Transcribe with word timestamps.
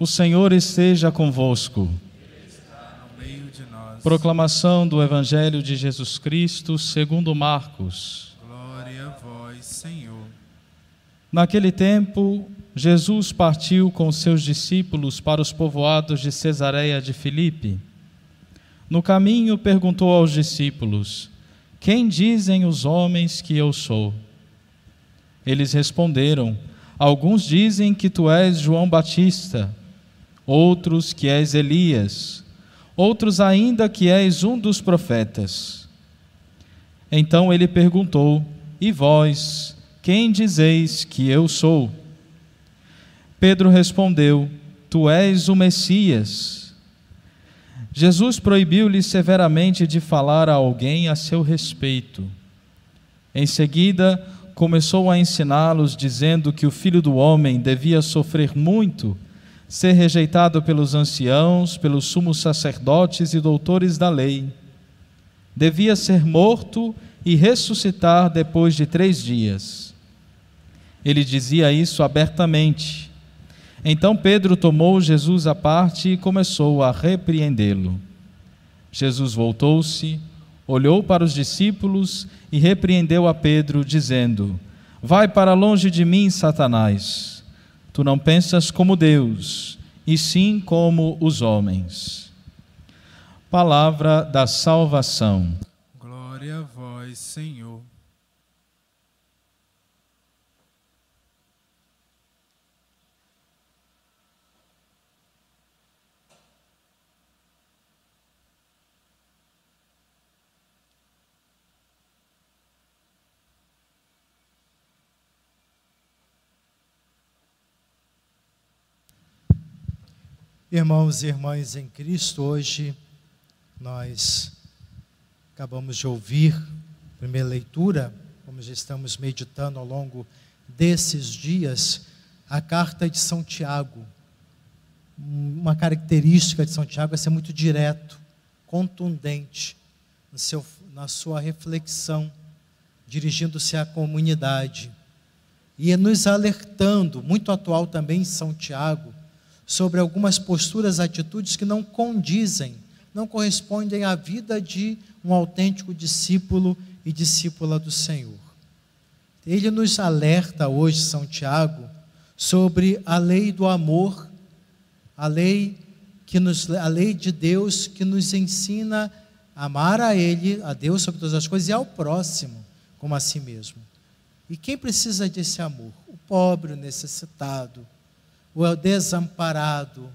O 0.00 0.06
Senhor 0.06 0.50
esteja 0.50 1.12
convosco. 1.12 1.82
no 1.82 3.22
meio 3.22 3.50
de 3.50 3.70
nós. 3.70 4.02
Proclamação 4.02 4.88
do 4.88 5.02
Evangelho 5.02 5.62
de 5.62 5.76
Jesus 5.76 6.16
Cristo, 6.16 6.78
segundo 6.78 7.34
Marcos. 7.34 8.34
Glória 8.42 9.08
a 9.08 9.10
vós, 9.10 9.62
Senhor. 9.62 10.24
Naquele 11.30 11.70
tempo, 11.70 12.50
Jesus 12.74 13.30
partiu 13.30 13.90
com 13.90 14.10
seus 14.10 14.40
discípulos 14.40 15.20
para 15.20 15.42
os 15.42 15.52
povoados 15.52 16.20
de 16.20 16.32
Cesareia 16.32 16.98
de 17.02 17.12
Filipe. 17.12 17.78
No 18.88 19.02
caminho, 19.02 19.58
perguntou 19.58 20.10
aos 20.10 20.30
discípulos: 20.30 21.28
Quem 21.78 22.08
dizem 22.08 22.64
os 22.64 22.86
homens 22.86 23.42
que 23.42 23.54
eu 23.54 23.70
sou? 23.70 24.14
Eles 25.44 25.74
responderam: 25.74 26.56
Alguns 26.98 27.44
dizem 27.44 27.92
que 27.92 28.08
tu 28.08 28.30
és 28.30 28.58
João 28.58 28.88
Batista, 28.88 29.76
outros 30.50 31.12
que 31.12 31.28
és 31.28 31.54
Elias, 31.54 32.44
outros 32.96 33.40
ainda 33.40 33.88
que 33.88 34.08
és 34.08 34.42
um 34.42 34.58
dos 34.58 34.80
profetas. 34.80 35.88
Então 37.10 37.52
ele 37.52 37.68
perguntou: 37.68 38.44
E 38.80 38.90
vós, 38.90 39.76
quem 40.02 40.32
dizeis 40.32 41.04
que 41.04 41.28
eu 41.28 41.46
sou? 41.46 41.88
Pedro 43.38 43.70
respondeu: 43.70 44.50
Tu 44.88 45.08
és 45.08 45.48
o 45.48 45.54
Messias. 45.54 46.74
Jesus 47.92 48.40
proibiu-lhe 48.40 49.02
severamente 49.02 49.86
de 49.86 50.00
falar 50.00 50.48
a 50.48 50.54
alguém 50.54 51.08
a 51.08 51.14
seu 51.14 51.42
respeito. 51.42 52.24
Em 53.32 53.46
seguida, 53.46 54.24
começou 54.54 55.10
a 55.10 55.18
ensiná-los, 55.18 55.96
dizendo 55.96 56.52
que 56.52 56.66
o 56.66 56.70
filho 56.70 57.00
do 57.00 57.14
homem 57.14 57.60
devia 57.60 58.02
sofrer 58.02 58.56
muito, 58.56 59.16
ser 59.70 59.92
rejeitado 59.92 60.60
pelos 60.60 60.96
anciãos, 60.96 61.76
pelos 61.76 62.06
sumos 62.06 62.40
sacerdotes 62.40 63.34
e 63.34 63.40
doutores 63.40 63.96
da 63.96 64.10
lei. 64.10 64.52
Devia 65.54 65.94
ser 65.94 66.26
morto 66.26 66.92
e 67.24 67.36
ressuscitar 67.36 68.28
depois 68.28 68.74
de 68.74 68.84
três 68.84 69.22
dias. 69.22 69.94
Ele 71.04 71.22
dizia 71.22 71.72
isso 71.72 72.02
abertamente. 72.02 73.12
Então 73.84 74.16
Pedro 74.16 74.56
tomou 74.56 75.00
Jesus 75.00 75.46
à 75.46 75.54
parte 75.54 76.08
e 76.08 76.16
começou 76.16 76.82
a 76.82 76.90
repreendê-lo. 76.90 77.98
Jesus 78.90 79.34
voltou-se, 79.34 80.18
olhou 80.66 81.00
para 81.00 81.22
os 81.22 81.32
discípulos 81.32 82.26
e 82.50 82.58
repreendeu 82.58 83.28
a 83.28 83.32
Pedro, 83.32 83.84
dizendo: 83.84 84.58
Vai 85.00 85.28
para 85.28 85.54
longe 85.54 85.92
de 85.92 86.04
mim, 86.04 86.28
Satanás. 86.28 87.39
Tu 87.92 88.04
não 88.04 88.18
pensas 88.18 88.70
como 88.70 88.96
Deus, 88.96 89.78
e 90.06 90.16
sim 90.16 90.60
como 90.60 91.18
os 91.20 91.42
homens. 91.42 92.32
Palavra 93.50 94.22
da 94.22 94.46
salvação. 94.46 95.52
Glória 95.98 96.58
a 96.58 96.62
vós, 96.62 97.18
Senhor. 97.18 97.89
Irmãos 120.72 121.24
e 121.24 121.26
irmãs 121.26 121.74
em 121.74 121.88
Cristo, 121.88 122.44
hoje 122.44 122.94
nós 123.80 124.52
acabamos 125.52 125.96
de 125.96 126.06
ouvir 126.06 126.54
a 126.54 127.18
primeira 127.18 127.48
leitura, 127.48 128.14
como 128.46 128.62
já 128.62 128.72
estamos 128.72 129.16
meditando 129.16 129.80
ao 129.80 129.84
longo 129.84 130.24
desses 130.68 131.26
dias, 131.26 132.02
a 132.48 132.60
carta 132.60 133.10
de 133.10 133.18
São 133.18 133.42
Tiago. 133.42 134.06
Uma 135.18 135.74
característica 135.74 136.64
de 136.64 136.70
São 136.70 136.86
Tiago 136.86 137.16
é 137.16 137.18
ser 137.18 137.30
muito 137.30 137.52
direto, 137.52 138.16
contundente 138.64 139.76
seu, 140.36 140.64
na 140.94 141.08
sua 141.08 141.40
reflexão, 141.40 142.30
dirigindo-se 143.08 143.76
à 143.76 143.84
comunidade 143.84 144.88
e 145.76 145.96
nos 145.96 146.28
alertando, 146.28 147.20
muito 147.20 147.50
atual 147.50 147.88
também 147.88 148.24
São 148.24 148.54
Tiago, 148.54 149.12
sobre 149.70 150.00
algumas 150.00 150.36
posturas, 150.36 150.98
atitudes 150.98 151.54
que 151.54 151.64
não 151.64 151.80
condizem, 151.80 152.74
não 153.14 153.24
correspondem 153.24 154.02
à 154.02 154.16
vida 154.16 154.60
de 154.60 154.98
um 155.24 155.32
autêntico 155.32 155.94
discípulo 155.94 156.76
e 157.06 157.12
discípula 157.12 157.78
do 157.78 157.88
Senhor. 157.88 158.40
Ele 159.46 159.70
nos 159.70 160.00
alerta 160.00 160.66
hoje, 160.66 161.00
São 161.00 161.24
Tiago, 161.24 161.88
sobre 162.36 163.00
a 163.06 163.16
lei 163.16 163.52
do 163.52 163.64
amor, 163.64 164.28
a 165.16 165.28
lei 165.28 165.78
que 166.26 166.40
nos, 166.40 166.68
a 166.68 166.88
lei 166.88 167.14
de 167.14 167.30
Deus 167.30 167.86
que 167.86 168.04
nos 168.04 168.34
ensina 168.34 169.12
a 169.54 169.66
amar 169.66 170.00
a 170.00 170.16
Ele, 170.16 170.60
a 170.64 170.72
Deus 170.72 171.02
sobre 171.02 171.20
todas 171.20 171.34
as 171.34 171.46
coisas 171.46 171.68
e 171.68 171.72
ao 171.72 171.86
próximo 171.86 172.66
como 172.98 173.14
a 173.14 173.20
si 173.20 173.38
mesmo. 173.38 173.80
E 174.48 174.56
quem 174.56 174.76
precisa 174.76 175.28
desse 175.28 175.62
amor? 175.62 175.92
O 176.08 176.16
pobre, 176.26 176.72
o 176.72 176.76
necessitado, 176.76 177.86
o 178.54 178.74
desamparado, 178.74 180.10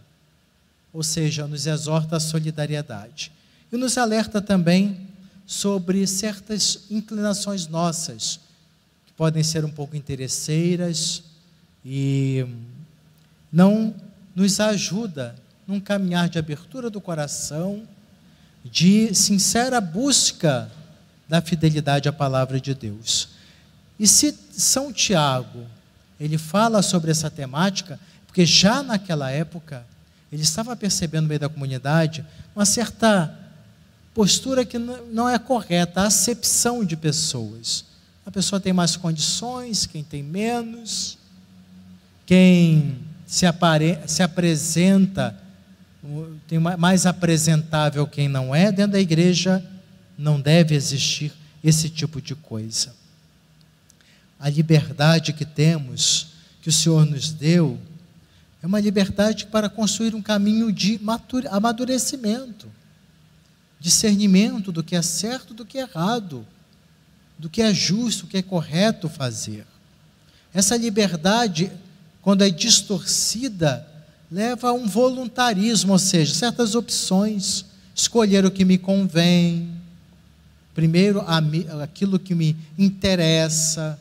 ou 0.94 1.03
seja, 1.03 1.47
nos 1.47 1.68
exorta 1.68 2.18
à 2.18 2.19
solidariedade. 2.19 3.31
E 3.72 3.78
nos 3.78 3.97
alerta 3.97 4.41
também 4.41 5.07
sobre 5.46 6.06
certas 6.07 6.85
inclinações 6.90 7.68
nossas, 7.68 8.40
que 9.06 9.13
podem 9.13 9.44
ser 9.44 9.63
um 9.63 9.72
pouco 9.72 9.96
interesseiras 9.96 11.23
e 11.84 12.46
não 13.51 13.94
nos 14.35 14.59
ajuda 14.59 15.35
num 15.67 15.79
caminhar 15.79 16.29
de 16.29 16.40
abertura 16.40 16.90
do 16.90 17.00
coração, 17.00 17.88
de 18.63 19.13
sincera 19.13 19.79
busca 19.79 20.72
da 21.28 21.41
fidelidade 21.41 22.09
à 22.09 22.13
palavra 22.13 22.59
de 22.59 22.73
Deus. 22.73 23.29
E 24.00 24.07
se 24.07 24.38
São 24.52 24.91
Tiago, 24.91 25.66
ele 26.19 26.38
fala 26.38 26.81
sobre 26.81 27.12
essa 27.12 27.29
temática, 27.29 28.00
porque 28.35 28.46
já 28.46 28.84
naquela 28.84 29.31
época, 29.31 29.88
ele 30.29 30.41
estava 30.41 30.75
percebendo 30.75 31.22
no 31.22 31.29
meio 31.29 31.40
da 31.40 31.47
comunidade 31.47 32.25
uma 32.53 32.66
certa 32.66 33.34
postura 34.13 34.66
que 34.66 34.78
não 34.78 35.29
é 35.29 35.40
correta, 35.40 36.01
a 36.01 36.07
acepção 36.07 36.84
de 36.84 36.97
pessoas. 36.97 37.85
A 38.25 38.31
pessoa 38.31 38.59
tem 38.59 38.73
mais 38.73 38.97
condições, 38.97 39.85
quem 39.85 40.03
tem 40.03 40.22
menos, 40.22 41.18
quem 42.25 43.00
se, 43.25 43.46
apare 43.46 44.00
se 44.06 44.22
apresenta, 44.22 45.34
tem 46.46 46.59
mais 46.59 47.06
apresentável 47.06 48.06
quem 48.06 48.28
não 48.28 48.53
é, 48.53 48.69
dentro 48.69 48.91
da 48.91 49.00
igreja 49.00 49.66
não 50.17 50.41
deve 50.41 50.75
existir 50.75 51.31
esse 51.63 51.90
tipo 51.90 52.22
de 52.22 52.35
coisa. 52.35 52.94
A 54.38 54.50
liberdade 54.50 55.31
que 55.31 55.46
temos, 55.46 56.34
que 56.62 56.67
o 56.67 56.73
Senhor 56.73 57.06
nos 57.06 57.31
deu, 57.31 57.79
é 58.65 58.67
uma 58.67 58.79
liberdade 58.79 59.45
para 59.45 59.69
construir 59.69 60.15
um 60.15 60.23
caminho 60.23 60.71
de 60.71 60.99
amadurecimento, 61.51 62.67
discernimento 63.79 64.71
do 64.71 64.83
que 64.83 64.95
é 64.95 65.03
certo, 65.03 65.53
do 65.53 65.63
que 65.63 65.77
é 65.77 65.81
errado, 65.81 66.43
do 67.37 67.47
que 67.47 67.61
é 67.61 67.71
justo, 67.71 68.25
do 68.25 68.29
que 68.31 68.37
é 68.37 68.41
correto 68.41 69.07
fazer. 69.07 69.67
Essa 70.51 70.75
liberdade, 70.75 71.71
quando 72.23 72.43
é 72.43 72.49
distorcida, 72.49 73.87
leva 74.31 74.69
a 74.69 74.73
um 74.73 74.87
voluntarismo, 74.87 75.93
ou 75.93 75.99
seja, 75.99 76.34
certas 76.34 76.73
opções, 76.73 77.66
escolher 77.93 78.47
o 78.47 78.51
que 78.51 78.66
me 78.66 78.79
convém, 78.79 79.69
primeiro 80.73 81.23
aquilo 81.84 82.17
que 82.17 82.34
me 82.34 82.57
interessa, 82.79 83.99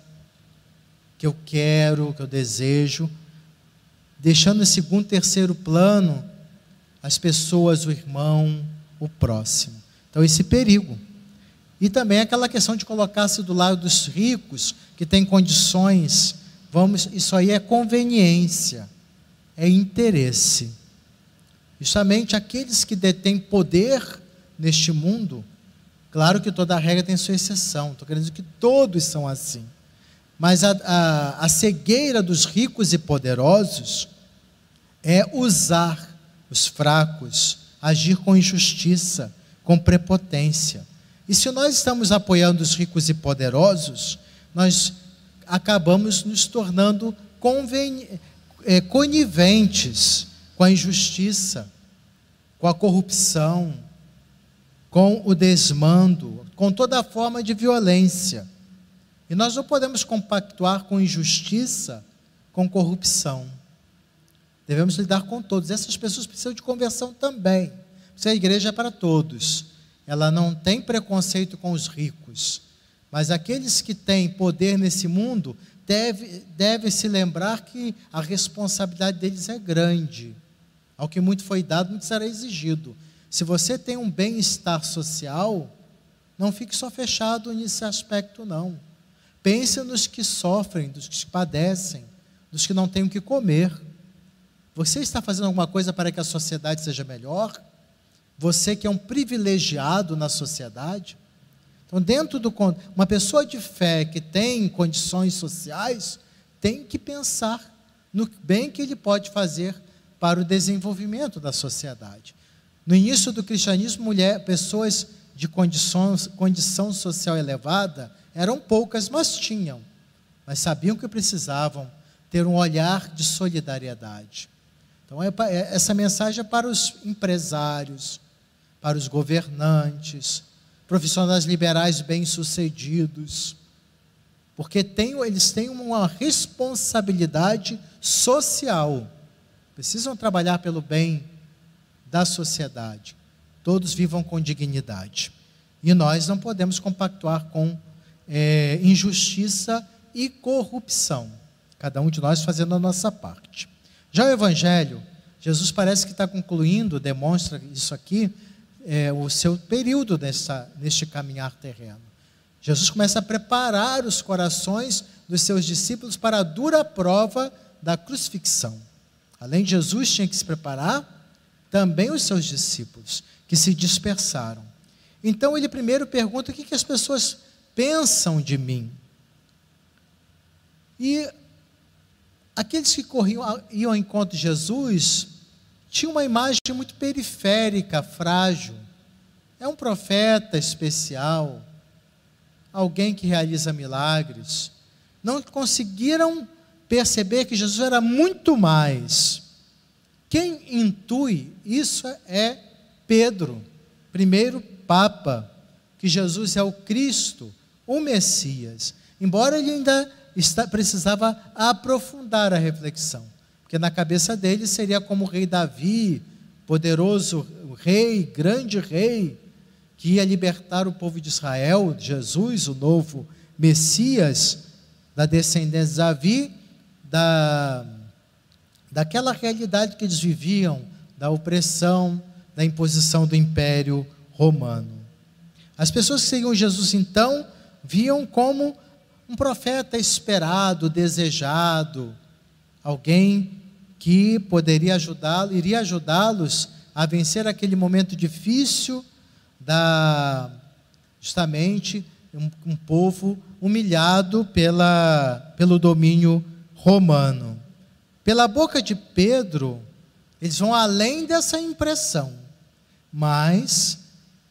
que 1.19 1.27
eu 1.27 1.37
quero, 1.45 2.15
que 2.15 2.23
eu 2.23 2.27
desejo, 2.27 3.11
deixando 4.25 4.63
em 4.63 4.67
segundo, 4.67 5.05
terceiro 5.05 5.55
plano 5.55 6.25
as 7.03 7.19
pessoas, 7.19 7.85
o 7.85 7.91
irmão, 7.91 8.65
o 8.99 9.07
próximo. 9.07 9.75
Então, 10.09 10.25
esse 10.25 10.43
perigo. 10.43 10.99
E 11.79 11.91
também 11.91 12.21
aquela 12.21 12.49
questão 12.49 12.75
de 12.75 12.87
colocar-se 12.87 13.43
do 13.43 13.53
lado 13.53 13.83
dos 13.83 14.07
ricos, 14.07 14.75
que 14.97 15.05
têm 15.05 15.27
condições. 15.27 16.37
Vamos, 16.73 17.07
isso 17.13 17.37
aí 17.37 17.51
é 17.51 17.59
conveniência, 17.59 18.89
é 19.55 19.69
interesse. 19.69 20.71
Justamente 21.79 22.35
aqueles 22.35 22.83
que 22.83 22.97
detêm 22.97 23.39
poder 23.39 24.03
neste 24.59 24.91
mundo, 24.91 25.45
claro 26.11 26.41
que 26.41 26.51
toda 26.51 26.79
regra 26.79 27.03
tem 27.03 27.19
sua 27.19 27.35
exceção, 27.35 27.93
estou 27.93 28.09
querendo 28.09 28.23
dizer 28.23 28.33
que 28.33 28.45
todos 28.59 29.05
são 29.05 29.29
assim. 29.29 29.67
Mas 30.39 30.65
a, 30.65 30.71
a, 30.83 31.45
a 31.45 31.49
cegueira 31.51 32.23
dos 32.23 32.47
ricos 32.47 32.95
e 32.95 32.99
poderosos 32.99 34.14
é 35.05 35.25
usar 35.33 36.09
os 36.51 36.67
fracos, 36.67 37.59
agir 37.81 38.17
com 38.17 38.37
injustiça, 38.37 39.33
com 39.63 39.79
prepotência. 39.79 40.87
E 41.29 41.35
se 41.35 41.51
nós 41.51 41.75
estamos 41.77 42.11
apoiando 42.11 42.63
os 42.63 42.75
ricos 42.75 43.09
e 43.09 43.15
poderosos, 43.15 44.19
nós 44.55 44.95
acabamos 45.47 46.25
nos 46.25 46.47
tornando 46.47 47.15
é, 48.65 48.81
coniventes 48.81 50.29
com 50.57 50.65
a 50.65 50.71
injustiça, 50.71 51.71
com 52.59 52.67
a 52.67 52.75
corrupção, 52.75 53.75
com 54.91 55.23
o 55.25 55.35
desmando, 55.35 56.47
com 56.57 56.71
toda 56.71 57.03
forma 57.03 57.43
de 57.43 57.53
violência. 57.53 58.47
E 59.29 59.35
nós 59.35 59.57
não 59.57 59.65
podemos 59.65 60.05
compactuar 60.05 60.85
com 60.85 61.01
injustiça, 61.01 62.05
com 62.53 62.69
corrupção. 62.69 63.47
Devemos 64.67 64.97
lidar 64.97 65.23
com 65.23 65.43
todos. 65.43 65.71
Essas 65.71 65.97
pessoas 65.97 66.27
precisam 66.27 66.53
de 66.53 66.63
conversão 66.63 67.13
também. 67.13 67.73
A 68.25 68.35
igreja 68.35 68.71
é 68.71 68.73
para 68.73 68.91
todos. 68.91 69.67
Ela 70.07 70.31
não 70.31 70.55
tem 70.55 70.81
preconceito 70.81 71.57
com 71.57 71.73
os 71.73 71.87
ricos. 71.87 72.63
Mas 73.11 73.31
aqueles 73.31 73.81
que 73.81 73.95
têm 73.95 74.29
poder 74.29 74.79
nesse 74.79 75.07
mundo 75.07 75.57
devem 75.87 76.43
deve 76.57 76.91
se 76.91 77.09
lembrar 77.09 77.65
que 77.65 77.95
a 78.13 78.21
responsabilidade 78.21 79.19
deles 79.19 79.49
é 79.49 79.59
grande. 79.59 80.35
Ao 80.97 81.09
que 81.09 81.21
muito 81.21 81.45
foi 81.45 81.63
dado, 81.63 81.91
muito 81.91 82.05
será 82.05 82.27
exigido. 82.27 82.97
Se 83.29 83.45
você 83.45 83.77
tem 83.77 83.97
um 83.97 84.11
bem-estar 84.11 84.85
social, 84.85 85.71
não 86.39 86.53
fique 86.53 86.75
só 86.75 86.91
fechado 86.91 87.53
nesse 87.53 87.85
aspecto, 87.85 88.45
não. 88.45 88.79
Pense 89.43 89.81
nos 89.83 90.07
que 90.07 90.25
sofrem, 90.25 90.89
dos 90.89 91.09
que 91.09 91.27
padecem, 91.27 92.05
dos 92.51 92.67
que 92.67 92.73
não 92.73 92.89
têm 92.89 93.03
o 93.03 93.11
que 93.11 93.21
comer. 93.21 93.73
Você 94.75 95.01
está 95.01 95.23
fazendo 95.23 95.47
alguma 95.47 95.67
coisa 95.67 95.93
para 95.93 96.11
que 96.11 96.19
a 96.19 96.25
sociedade 96.25 96.83
seja 96.83 97.05
melhor? 97.05 97.53
Você 98.37 98.75
que 98.75 98.87
é 98.87 98.91
um 98.91 98.99
privilegiado 98.99 100.17
na 100.17 100.29
sociedade? 100.29 101.17
Então, 101.87 102.03
dentro 102.03 102.41
do 102.41 102.53
uma 102.97 103.07
pessoa 103.07 103.47
de 103.47 103.61
fé 103.61 104.05
que 104.05 104.21
tem 104.21 104.69
condições 104.69 105.35
sociais 105.35 106.19
tem 106.61 106.83
que 106.83 106.99
pensar 106.99 107.73
no 108.13 108.29
bem 108.43 108.71
que 108.71 108.83
ele 108.83 108.97
pode 108.97 109.31
fazer 109.31 109.81
para 110.19 110.41
o 110.41 110.45
desenvolvimento 110.45 111.39
da 111.39 111.53
sociedade. 111.53 112.35
No 112.85 112.97
início 112.97 113.31
do 113.31 113.45
cristianismo, 113.45 114.05
mulher, 114.05 114.45
pessoas 114.45 115.07
de 115.37 115.47
condições, 115.47 116.27
condição 116.27 116.93
social 116.93 117.37
elevada 117.37 118.11
eram 118.35 118.59
poucas, 118.59 119.09
mas 119.09 119.37
tinham. 119.37 119.81
Mas 120.47 120.59
sabiam 120.59 120.97
que 120.97 121.07
precisavam 121.07 121.91
ter 122.29 122.47
um 122.47 122.57
olhar 122.57 123.09
de 123.09 123.23
solidariedade. 123.23 124.49
Então, 125.15 125.23
é, 125.23 125.55
é, 125.55 125.75
essa 125.75 125.95
mensagem 125.95 126.41
é 126.41 126.45
para 126.45 126.67
os 126.67 126.97
empresários, 127.05 128.21
para 128.81 128.99
os 128.99 129.07
governantes, 129.07 130.43
profissionais 130.89 131.45
liberais 131.45 132.01
bem-sucedidos, 132.01 133.55
porque 134.57 134.83
tem, 134.83 135.13
eles 135.25 135.53
têm 135.53 135.69
uma 135.69 136.09
responsabilidade 136.09 137.79
social, 138.01 139.09
precisam 139.77 140.17
trabalhar 140.17 140.59
pelo 140.59 140.83
bem 140.83 141.23
da 142.11 142.25
sociedade. 142.25 143.15
Todos 143.63 143.95
vivam 143.95 144.23
com 144.23 144.41
dignidade. 144.41 145.31
E 145.81 145.95
nós 145.95 146.27
não 146.27 146.39
podemos 146.39 146.81
compactuar 146.81 147.45
com 147.47 147.79
é, 148.29 148.81
injustiça 148.83 149.87
e 150.13 150.29
corrupção. 150.29 151.31
Cada 151.79 152.01
um 152.01 152.11
de 152.11 152.21
nós 152.21 152.43
fazendo 152.43 152.75
a 152.75 152.81
nossa 152.81 153.13
parte. 153.13 153.74
Já 154.15 154.27
o 154.27 154.31
Evangelho, 154.31 155.03
Jesus 155.41 155.73
parece 155.73 156.07
que 156.07 156.13
está 156.13 156.29
concluindo, 156.29 157.01
demonstra 157.01 157.61
isso 157.73 157.93
aqui, 157.93 158.33
é, 158.87 159.13
o 159.13 159.29
seu 159.29 159.59
período 159.59 160.17
nessa, 160.17 160.71
neste 160.81 161.05
caminhar 161.05 161.51
terreno. 161.57 161.99
Jesus 162.61 162.91
começa 162.91 163.19
a 163.19 163.23
preparar 163.23 164.07
os 164.07 164.23
corações 164.23 165.05
dos 165.29 165.43
seus 165.43 165.65
discípulos 165.65 166.17
para 166.17 166.39
a 166.39 166.43
dura 166.45 166.85
prova 166.85 167.53
da 167.83 167.97
crucifixão. 167.97 168.81
Além 169.41 169.65
de 169.65 169.71
Jesus, 169.71 170.13
tinha 170.13 170.29
que 170.29 170.37
se 170.37 170.45
preparar 170.45 171.05
também 171.69 172.13
os 172.13 172.23
seus 172.23 172.45
discípulos, 172.45 173.25
que 173.49 173.57
se 173.57 173.75
dispersaram. 173.75 174.63
Então 175.25 175.59
ele 175.59 175.69
primeiro 175.69 176.07
pergunta 176.07 176.53
o 176.53 176.55
que, 176.55 176.63
que 176.63 176.75
as 176.77 176.85
pessoas 176.85 177.39
pensam 177.75 178.41
de 178.41 178.57
mim. 178.57 178.93
E 181.01 181.29
aqueles 182.55 182.95
que 182.95 183.03
corriam, 183.03 183.63
iam 183.71 183.91
ao 183.91 183.97
encontro 183.97 184.37
de 184.37 184.43
Jesus 184.43 185.29
tinham 185.91 186.11
uma 186.11 186.25
imagem 186.25 186.59
muito 186.75 186.93
periférica, 186.95 188.03
frágil. 188.03 188.75
É 189.61 189.69
um 189.69 189.77
profeta 189.77 190.59
especial, 190.59 191.63
alguém 192.73 193.15
que 193.15 193.29
realiza 193.29 193.73
milagres. 193.73 194.73
Não 195.23 195.41
conseguiram 195.41 196.49
perceber 196.89 197.45
que 197.45 197.55
Jesus 197.55 197.79
era 197.79 198.01
muito 198.01 198.57
mais. 198.57 199.43
Quem 200.29 200.81
intui 200.81 201.53
isso 201.65 202.09
é 202.27 202.59
Pedro, 203.07 203.63
primeiro 204.11 204.61
Papa 204.61 205.49
que 205.97 206.09
Jesus 206.09 206.57
é 206.57 206.63
o 206.63 206.73
Cristo, 206.73 207.55
o 207.87 208.01
Messias. 208.01 208.93
Embora 209.21 209.59
ele 209.59 209.71
ainda 209.71 210.13
está, 210.37 210.67
precisava 210.67 211.37
aprofundar 211.55 212.53
a 212.53 212.59
reflexão, 212.59 213.25
porque 213.63 213.79
na 213.79 213.91
cabeça 213.91 214.37
dele 214.37 214.67
seria 214.67 215.01
como 215.01 215.25
o 215.25 215.29
rei 215.29 215.47
Davi, 215.47 216.23
poderoso 216.67 217.47
rei, 217.79 218.25
grande 218.25 218.79
rei, 218.79 219.39
que 219.97 220.15
ia 220.15 220.25
libertar 220.25 220.87
o 220.87 220.93
povo 220.93 221.21
de 221.21 221.29
Israel, 221.29 221.95
Jesus, 221.99 222.69
o 222.69 222.75
novo 222.75 223.27
Messias, 223.59 224.65
da 225.15 225.27
descendência 225.27 225.93
de 225.93 225.97
Davi, 225.97 226.55
da, 227.05 227.87
daquela 228.91 229.33
realidade 229.33 229.97
que 229.97 230.05
eles 230.05 230.19
viviam, 230.19 230.83
da 231.17 231.31
opressão, 231.31 232.23
da 232.57 232.65
imposição 232.65 233.27
do 233.27 233.37
império 233.37 234.07
romano. 234.33 234.91
As 235.77 235.91
pessoas 235.91 236.23
que 236.23 236.29
seguiam 236.29 236.55
Jesus 236.55 236.95
então 236.95 237.47
viam 237.83 238.27
como 238.27 238.77
um 239.29 239.37
profeta 239.37 239.97
esperado, 239.97 240.91
desejado, 240.91 242.15
alguém 242.83 243.63
que 243.99 244.39
poderia 244.39 244.97
ajudá-lo, 244.97 245.53
iria 245.53 245.81
ajudá-los 245.81 246.69
a 246.95 247.07
vencer 247.07 247.47
aquele 247.47 247.75
momento 247.75 248.15
difícil 248.15 249.05
da 249.59 250.51
justamente 251.21 252.05
um, 252.35 252.51
um 252.67 252.77
povo 252.77 253.39
humilhado 253.61 254.45
pela, 254.53 255.55
pelo 255.57 255.79
domínio 255.79 256.45
romano. 256.75 257.59
Pela 258.23 258.47
boca 258.47 258.83
de 258.83 258.95
Pedro, 258.95 259.81
eles 260.41 260.59
vão 260.59 260.75
além 260.75 261.25
dessa 261.25 261.59
impressão, 261.59 262.33
mas 263.11 264.01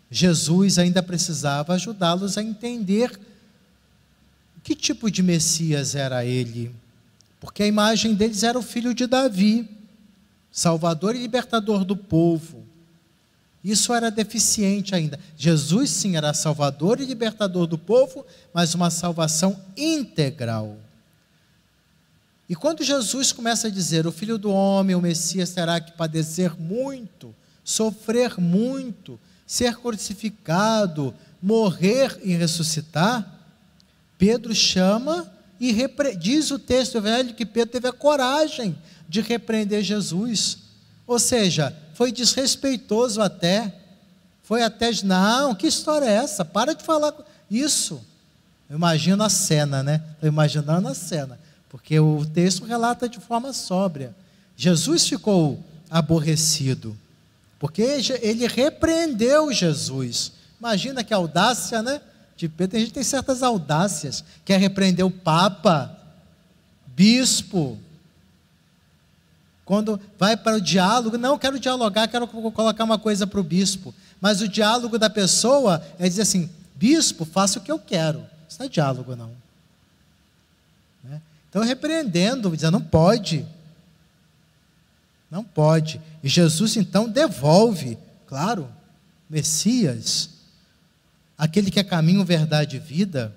Jesus 0.10 0.80
ainda 0.80 1.04
precisava 1.04 1.74
ajudá-los 1.76 2.38
a 2.38 2.44
entender 2.44 3.20
que 4.64 4.76
tipo 4.76 5.12
de 5.12 5.22
Messias 5.22 5.94
era 5.94 6.24
ele. 6.26 6.74
Porque 7.40 7.64
a 7.64 7.68
imagem 7.68 8.16
deles 8.16 8.44
era 8.44 8.58
o 8.58 8.64
filho 8.64 8.94
de 8.94 9.06
Davi, 9.06 9.70
salvador 10.52 11.16
e 11.16 11.20
libertador 11.20 11.84
do 11.84 11.98
povo. 11.98 12.64
Isso 13.64 13.94
era 13.94 14.10
deficiente 14.10 14.96
ainda. 14.96 15.20
Jesus, 15.38 15.90
sim, 15.90 16.16
era 16.16 16.34
salvador 16.34 17.00
e 17.00 17.06
libertador 17.06 17.68
do 17.68 17.78
povo, 17.78 18.26
mas 18.54 18.74
uma 18.74 18.90
salvação 18.90 19.60
integral. 19.76 20.78
E 22.48 22.56
quando 22.56 22.84
Jesus 22.84 23.32
começa 23.32 23.68
a 23.68 23.72
dizer: 23.72 24.06
O 24.06 24.12
filho 24.12 24.38
do 24.38 24.52
homem, 24.52 24.96
o 24.96 25.02
Messias, 25.02 25.52
terá 25.52 25.80
que 25.80 25.94
padecer 25.94 26.60
muito, 26.60 27.34
sofrer 27.64 28.40
muito, 28.40 29.20
ser 29.48 29.76
crucificado, 29.78 31.14
morrer 31.42 32.20
e 32.22 32.36
ressuscitar, 32.36 33.43
Pedro 34.24 34.56
chama 34.56 35.30
e 35.60 35.74
repre... 35.74 36.16
diz 36.16 36.50
o 36.50 36.58
texto 36.58 37.02
velho 37.02 37.34
que 37.34 37.46
Pedro 37.46 37.74
teve 37.74 37.90
a 37.90 37.92
coragem 37.92 38.74
de 39.10 39.20
repreender 39.20 39.84
Jesus. 39.84 40.60
Ou 41.06 41.20
seja, 41.20 41.76
foi 41.94 42.10
desrespeitoso 42.10 43.22
até. 43.22 43.76
Foi 44.42 44.64
até, 44.64 44.92
não, 45.04 45.54
que 45.54 45.68
história 45.68 46.06
é 46.06 46.14
essa? 46.14 46.46
Para 46.46 46.74
de 46.74 46.86
falar 46.86 47.14
isso. 47.52 48.02
Eu 48.70 48.78
imagino 48.78 49.22
a 49.26 49.30
cena, 49.30 49.84
né? 49.84 50.02
Estou 50.14 50.30
imaginando 50.30 50.88
a 50.88 50.94
cena, 50.94 51.38
porque 51.68 52.00
o 52.00 52.26
texto 52.26 52.64
relata 52.64 53.10
de 53.10 53.20
forma 53.20 53.52
sóbria. 53.52 54.16
Jesus 54.56 55.06
ficou 55.06 55.62
aborrecido. 55.90 56.98
Porque 57.60 57.82
ele 58.22 58.48
repreendeu 58.48 59.52
Jesus. 59.52 60.32
Imagina 60.62 61.04
que 61.04 61.14
audácia, 61.14 61.82
né? 61.82 62.00
De 62.36 62.50
Pedro. 62.50 62.78
A 62.78 62.80
gente 62.80 62.94
tem 62.94 63.04
certas 63.04 63.44
audácias. 63.44 64.24
Quer 64.44 64.60
repreender 64.60 65.06
o 65.06 65.12
Papa, 65.12 65.96
bispo. 66.88 67.78
Quando 69.66 70.00
vai 70.20 70.36
para 70.36 70.58
o 70.58 70.62
diálogo, 70.62 71.18
não, 71.18 71.38
quero 71.38 71.60
dialogar, 71.60 72.08
quero 72.08 72.28
colocar 72.28 72.84
uma 72.84 73.00
coisa 73.00 73.26
para 73.26 73.40
o 73.40 73.44
bispo. 73.44 73.94
Mas 74.20 74.42
o 74.42 74.48
diálogo 74.48 74.98
da 74.98 75.10
pessoa 75.10 75.86
é 75.98 76.08
dizer 76.08 76.24
assim: 76.24 76.50
bispo, 76.76 77.26
faça 77.26 77.60
o 77.60 77.62
que 77.62 77.72
eu 77.72 77.80
quero. 77.80 78.26
Isso 78.48 78.60
não 78.60 78.66
é 78.66 78.70
diálogo, 78.70 79.16
não. 79.16 79.32
Né? 81.04 81.22
Então, 81.50 81.64
repreendendo, 81.64 82.50
dizendo, 82.52 82.74
não 82.74 82.82
pode. 82.82 83.46
Não 85.30 85.44
pode. 85.44 86.00
E 86.22 86.30
Jesus 86.30 86.78
então 86.78 87.10
devolve, 87.10 87.98
claro, 88.28 88.70
Messias, 89.30 90.30
aquele 91.38 91.72
que 91.72 91.80
é 91.80 91.84
caminho, 91.84 92.24
verdade 92.24 92.78
e 92.78 92.80
vida. 92.80 93.36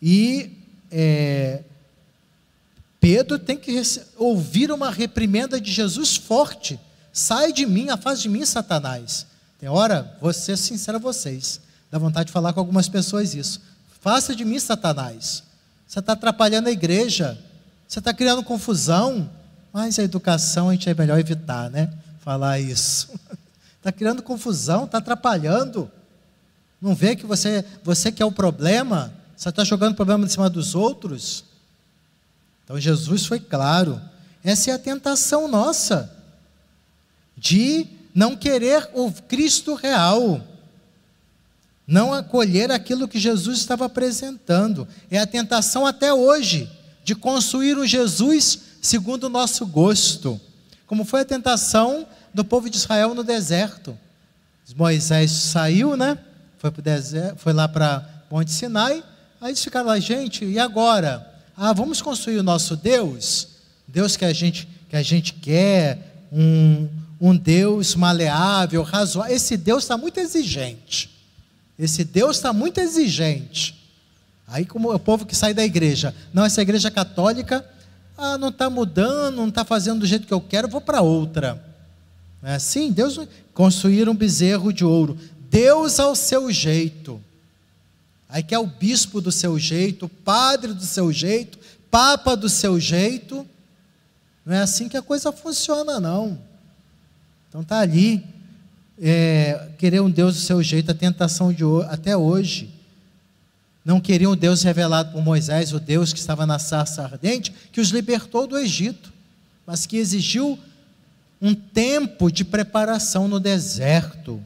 E 0.00 0.52
é, 0.90 1.62
Pedro 3.00 3.38
tem 3.38 3.56
que 3.56 3.82
ouvir 4.16 4.70
uma 4.72 4.90
reprimenda 4.90 5.60
de 5.60 5.70
Jesus 5.70 6.16
forte. 6.16 6.78
Sai 7.12 7.52
de 7.52 7.66
mim, 7.66 7.88
afasta 7.90 8.22
de 8.22 8.28
mim, 8.28 8.44
Satanás. 8.44 9.26
Tem 9.58 9.68
hora, 9.68 10.16
vou 10.20 10.32
ser 10.32 10.56
sincero 10.56 10.98
a 10.98 11.00
vocês, 11.00 11.60
dá 11.90 11.98
vontade 11.98 12.26
de 12.26 12.32
falar 12.32 12.52
com 12.52 12.60
algumas 12.60 12.88
pessoas 12.88 13.34
isso. 13.34 13.60
Faça 14.00 14.34
de 14.34 14.44
mim, 14.44 14.58
Satanás. 14.58 15.42
Você 15.86 15.98
está 15.98 16.12
atrapalhando 16.12 16.68
a 16.68 16.72
igreja, 16.72 17.38
você 17.86 17.98
está 17.98 18.12
criando 18.12 18.44
confusão, 18.44 19.28
mas 19.72 19.98
a 19.98 20.02
educação 20.02 20.68
a 20.68 20.72
gente 20.72 20.88
é 20.88 20.94
melhor 20.94 21.18
evitar, 21.18 21.70
né? 21.70 21.92
Falar 22.20 22.60
isso. 22.60 23.10
Está 23.78 23.90
criando 23.96 24.22
confusão, 24.22 24.84
está 24.84 24.98
atrapalhando. 24.98 25.90
Não 26.80 26.94
vê 26.94 27.16
que 27.16 27.26
você, 27.26 27.64
você 27.82 28.12
que 28.12 28.22
é 28.22 28.26
o 28.26 28.32
problema, 28.32 29.12
você 29.36 29.48
está 29.48 29.64
jogando 29.64 29.92
o 29.92 29.96
problema 29.96 30.24
em 30.24 30.28
cima 30.28 30.48
dos 30.48 30.74
outros. 30.74 31.44
Então 32.64 32.78
Jesus 32.78 33.26
foi 33.26 33.40
claro. 33.40 34.00
Essa 34.44 34.70
é 34.70 34.74
a 34.74 34.78
tentação 34.78 35.48
nossa 35.48 36.14
de 37.36 37.86
não 38.14 38.36
querer 38.36 38.88
o 38.94 39.12
Cristo 39.12 39.74
real, 39.74 40.44
não 41.86 42.12
acolher 42.12 42.70
aquilo 42.70 43.08
que 43.08 43.18
Jesus 43.18 43.58
estava 43.58 43.86
apresentando. 43.86 44.86
É 45.10 45.18
a 45.18 45.26
tentação 45.26 45.86
até 45.86 46.12
hoje 46.12 46.70
de 47.04 47.14
construir 47.14 47.78
um 47.78 47.86
Jesus 47.86 48.60
segundo 48.82 49.24
o 49.24 49.30
nosso 49.30 49.66
gosto, 49.66 50.40
como 50.86 51.04
foi 51.04 51.20
a 51.22 51.24
tentação 51.24 52.06
do 52.32 52.44
povo 52.44 52.68
de 52.68 52.76
Israel 52.76 53.14
no 53.14 53.24
deserto. 53.24 53.98
Moisés 54.76 55.30
saiu, 55.30 55.96
né? 55.96 56.18
Foi, 56.58 56.70
pro 56.70 56.82
deserto, 56.82 57.38
foi 57.38 57.52
lá 57.52 57.68
para 57.68 58.06
Monte 58.30 58.50
Sinai, 58.50 59.02
aí 59.40 59.50
eles 59.50 59.62
ficaram 59.62 59.86
lá, 59.86 59.98
gente, 59.98 60.44
e 60.44 60.58
agora? 60.58 61.26
Ah, 61.56 61.72
vamos 61.72 62.02
construir 62.02 62.38
o 62.38 62.42
nosso 62.42 62.76
Deus, 62.76 63.48
Deus 63.86 64.16
que 64.16 64.24
a 64.24 64.32
gente, 64.32 64.68
que 64.88 64.96
a 64.96 65.02
gente 65.02 65.32
quer, 65.34 66.26
um, 66.32 66.88
um 67.20 67.36
Deus 67.36 67.94
maleável, 67.94 68.82
razoável. 68.82 69.34
Esse 69.34 69.56
Deus 69.56 69.84
está 69.84 69.96
muito 69.96 70.18
exigente. 70.18 71.10
Esse 71.78 72.04
Deus 72.04 72.36
está 72.36 72.52
muito 72.52 72.78
exigente. 72.80 73.74
Aí, 74.46 74.64
como 74.64 74.92
o 74.92 74.98
povo 74.98 75.26
que 75.26 75.36
sai 75.36 75.54
da 75.54 75.64
igreja, 75.64 76.14
não, 76.32 76.44
essa 76.44 76.62
igreja 76.62 76.90
católica 76.90 77.64
ah, 78.16 78.36
não 78.36 78.48
está 78.48 78.68
mudando, 78.68 79.36
não 79.36 79.48
está 79.48 79.64
fazendo 79.64 80.00
do 80.00 80.06
jeito 80.06 80.26
que 80.26 80.34
eu 80.34 80.40
quero, 80.40 80.68
vou 80.68 80.80
para 80.80 81.02
outra. 81.02 81.62
É 82.42 82.54
assim? 82.54 82.90
Deus 82.90 83.20
construir 83.52 84.08
um 84.08 84.14
bezerro 84.14 84.72
de 84.72 84.84
ouro. 84.84 85.18
Deus 85.50 85.98
ao 85.98 86.14
seu 86.14 86.50
jeito. 86.50 87.20
Aí 88.28 88.42
quer 88.42 88.58
o 88.58 88.66
bispo 88.66 89.20
do 89.20 89.32
seu 89.32 89.58
jeito, 89.58 90.08
padre 90.08 90.72
do 90.72 90.84
seu 90.84 91.12
jeito, 91.12 91.58
papa 91.90 92.36
do 92.36 92.48
seu 92.48 92.78
jeito. 92.78 93.46
Não 94.44 94.54
é 94.54 94.60
assim 94.60 94.88
que 94.88 94.96
a 94.96 95.02
coisa 95.02 95.32
funciona, 95.32 95.98
não. 95.98 96.38
Então 97.48 97.62
está 97.62 97.80
ali, 97.80 98.24
é, 99.00 99.70
querer 99.78 100.00
um 100.00 100.10
Deus 100.10 100.34
do 100.34 100.40
seu 100.40 100.62
jeito, 100.62 100.90
a 100.90 100.94
tentação 100.94 101.52
de 101.52 101.64
até 101.88 102.16
hoje 102.16 102.78
não 103.88 104.02
queriam 104.02 104.32
o 104.32 104.36
Deus 104.36 104.62
revelado 104.62 105.12
por 105.12 105.22
Moisés, 105.22 105.72
o 105.72 105.80
Deus 105.80 106.12
que 106.12 106.18
estava 106.18 106.44
na 106.44 106.58
sarça 106.58 107.02
ardente, 107.02 107.54
que 107.72 107.80
os 107.80 107.88
libertou 107.88 108.46
do 108.46 108.58
Egito, 108.58 109.10
mas 109.66 109.86
que 109.86 109.96
exigiu 109.96 110.58
um 111.40 111.54
tempo 111.54 112.30
de 112.30 112.44
preparação 112.44 113.26
no 113.26 113.40
deserto. 113.40 114.42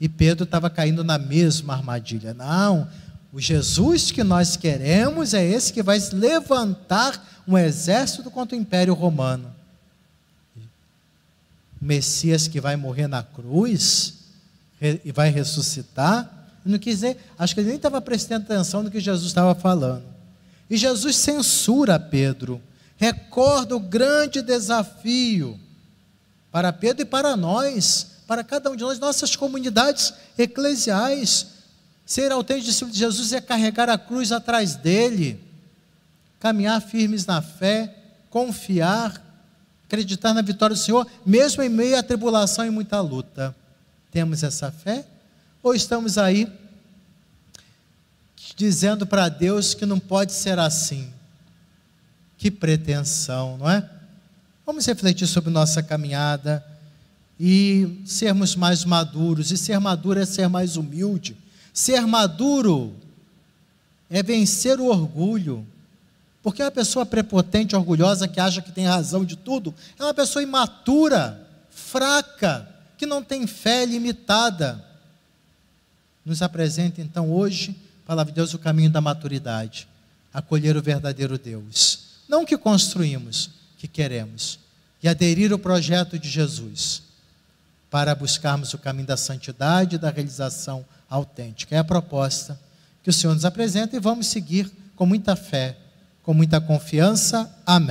E 0.00 0.08
Pedro 0.08 0.44
estava 0.44 0.70
caindo 0.70 1.04
na 1.04 1.18
mesma 1.18 1.74
armadilha. 1.74 2.32
Não, 2.32 2.88
o 3.32 3.40
Jesus 3.40 4.10
que 4.10 4.24
nós 4.24 4.56
queremos 4.56 5.34
é 5.34 5.44
esse 5.44 5.72
que 5.72 5.82
vai 5.82 5.98
levantar 6.12 7.42
um 7.46 7.58
exército 7.58 8.30
contra 8.30 8.56
o 8.56 8.60
Império 8.60 8.94
Romano. 8.94 9.54
O 11.80 11.84
Messias 11.84 12.48
que 12.48 12.60
vai 12.60 12.76
morrer 12.76 13.06
na 13.06 13.22
cruz 13.22 14.14
e 14.80 15.12
vai 15.12 15.28
ressuscitar 15.28 16.40
não 16.64 16.78
quis 16.78 16.96
dizer, 16.96 17.16
acho 17.38 17.54
que 17.54 17.60
ele 17.60 17.68
nem 17.68 17.76
estava 17.76 18.00
prestando 18.00 18.44
atenção 18.44 18.82
no 18.82 18.90
que 18.90 19.00
Jesus 19.00 19.26
estava 19.26 19.54
falando. 19.54 20.04
E 20.68 20.76
Jesus 20.76 21.16
censura 21.16 21.98
Pedro, 21.98 22.60
recorda 22.96 23.74
o 23.74 23.80
grande 23.80 24.42
desafio 24.42 25.58
para 26.52 26.72
Pedro 26.72 27.02
e 27.02 27.06
para 27.06 27.36
nós, 27.36 28.09
para 28.30 28.44
cada 28.44 28.70
um 28.70 28.76
de 28.76 28.84
nós, 28.84 29.00
nossas 29.00 29.34
comunidades 29.34 30.14
eclesiais. 30.38 31.48
Ser 32.06 32.30
autêntico 32.30 32.66
discípulo 32.66 32.92
de 32.92 32.98
Jesus 33.00 33.32
é 33.32 33.40
carregar 33.40 33.90
a 33.90 33.98
cruz 33.98 34.30
atrás 34.30 34.76
dele, 34.76 35.42
caminhar 36.38 36.80
firmes 36.80 37.26
na 37.26 37.42
fé, 37.42 37.92
confiar, 38.30 39.20
acreditar 39.84 40.32
na 40.32 40.42
vitória 40.42 40.76
do 40.76 40.78
Senhor, 40.78 41.08
mesmo 41.26 41.60
em 41.60 41.68
meio 41.68 41.98
à 41.98 42.04
tribulação 42.04 42.64
e 42.64 42.70
muita 42.70 43.00
luta. 43.00 43.52
Temos 44.12 44.44
essa 44.44 44.70
fé? 44.70 45.04
Ou 45.60 45.74
estamos 45.74 46.16
aí 46.16 46.46
dizendo 48.54 49.08
para 49.08 49.28
Deus 49.28 49.74
que 49.74 49.84
não 49.84 49.98
pode 49.98 50.32
ser 50.34 50.56
assim? 50.60 51.12
Que 52.38 52.48
pretensão, 52.48 53.58
não 53.58 53.68
é? 53.68 53.90
Vamos 54.64 54.86
refletir 54.86 55.26
sobre 55.26 55.50
nossa 55.50 55.82
caminhada 55.82 56.64
e 57.40 58.02
sermos 58.04 58.54
mais 58.54 58.84
maduros. 58.84 59.50
E 59.50 59.56
ser 59.56 59.80
maduro 59.80 60.20
é 60.20 60.26
ser 60.26 60.46
mais 60.48 60.76
humilde. 60.76 61.34
Ser 61.72 62.02
maduro 62.02 62.94
é 64.10 64.22
vencer 64.22 64.78
o 64.78 64.86
orgulho. 64.86 65.66
Porque 66.42 66.62
a 66.62 66.70
pessoa 66.70 67.06
prepotente, 67.06 67.74
orgulhosa, 67.74 68.28
que 68.28 68.38
acha 68.38 68.60
que 68.60 68.70
tem 68.70 68.86
razão 68.86 69.24
de 69.24 69.36
tudo, 69.36 69.74
é 69.98 70.04
uma 70.04 70.14
pessoa 70.14 70.42
imatura, 70.42 71.48
fraca, 71.70 72.68
que 72.98 73.06
não 73.06 73.22
tem 73.22 73.46
fé 73.46 73.86
limitada 73.86 74.84
nos 76.24 76.42
apresenta 76.42 77.00
então 77.00 77.32
hoje, 77.32 77.74
palavra 78.06 78.32
de 78.32 78.36
Deus, 78.36 78.54
o 78.54 78.58
caminho 78.58 78.90
da 78.90 79.00
maturidade, 79.00 79.88
acolher 80.32 80.76
o 80.76 80.82
verdadeiro 80.82 81.38
Deus. 81.38 82.20
Não 82.28 82.42
o 82.42 82.46
que 82.46 82.56
construímos, 82.56 83.50
que 83.78 83.88
queremos, 83.88 84.58
e 85.02 85.08
aderir 85.08 85.52
ao 85.52 85.58
projeto 85.58 86.18
de 86.18 86.28
Jesus, 86.28 87.02
para 87.90 88.14
buscarmos 88.14 88.72
o 88.72 88.78
caminho 88.78 89.06
da 89.06 89.16
santidade 89.16 89.96
e 89.96 89.98
da 89.98 90.10
realização 90.10 90.84
autêntica. 91.08 91.74
É 91.74 91.78
a 91.78 91.84
proposta 91.84 92.58
que 93.02 93.10
o 93.10 93.12
Senhor 93.12 93.34
nos 93.34 93.44
apresenta 93.44 93.96
e 93.96 94.00
vamos 94.00 94.28
seguir 94.28 94.70
com 94.94 95.04
muita 95.04 95.34
fé, 95.34 95.76
com 96.22 96.32
muita 96.32 96.60
confiança. 96.60 97.50
Amém. 97.66 97.88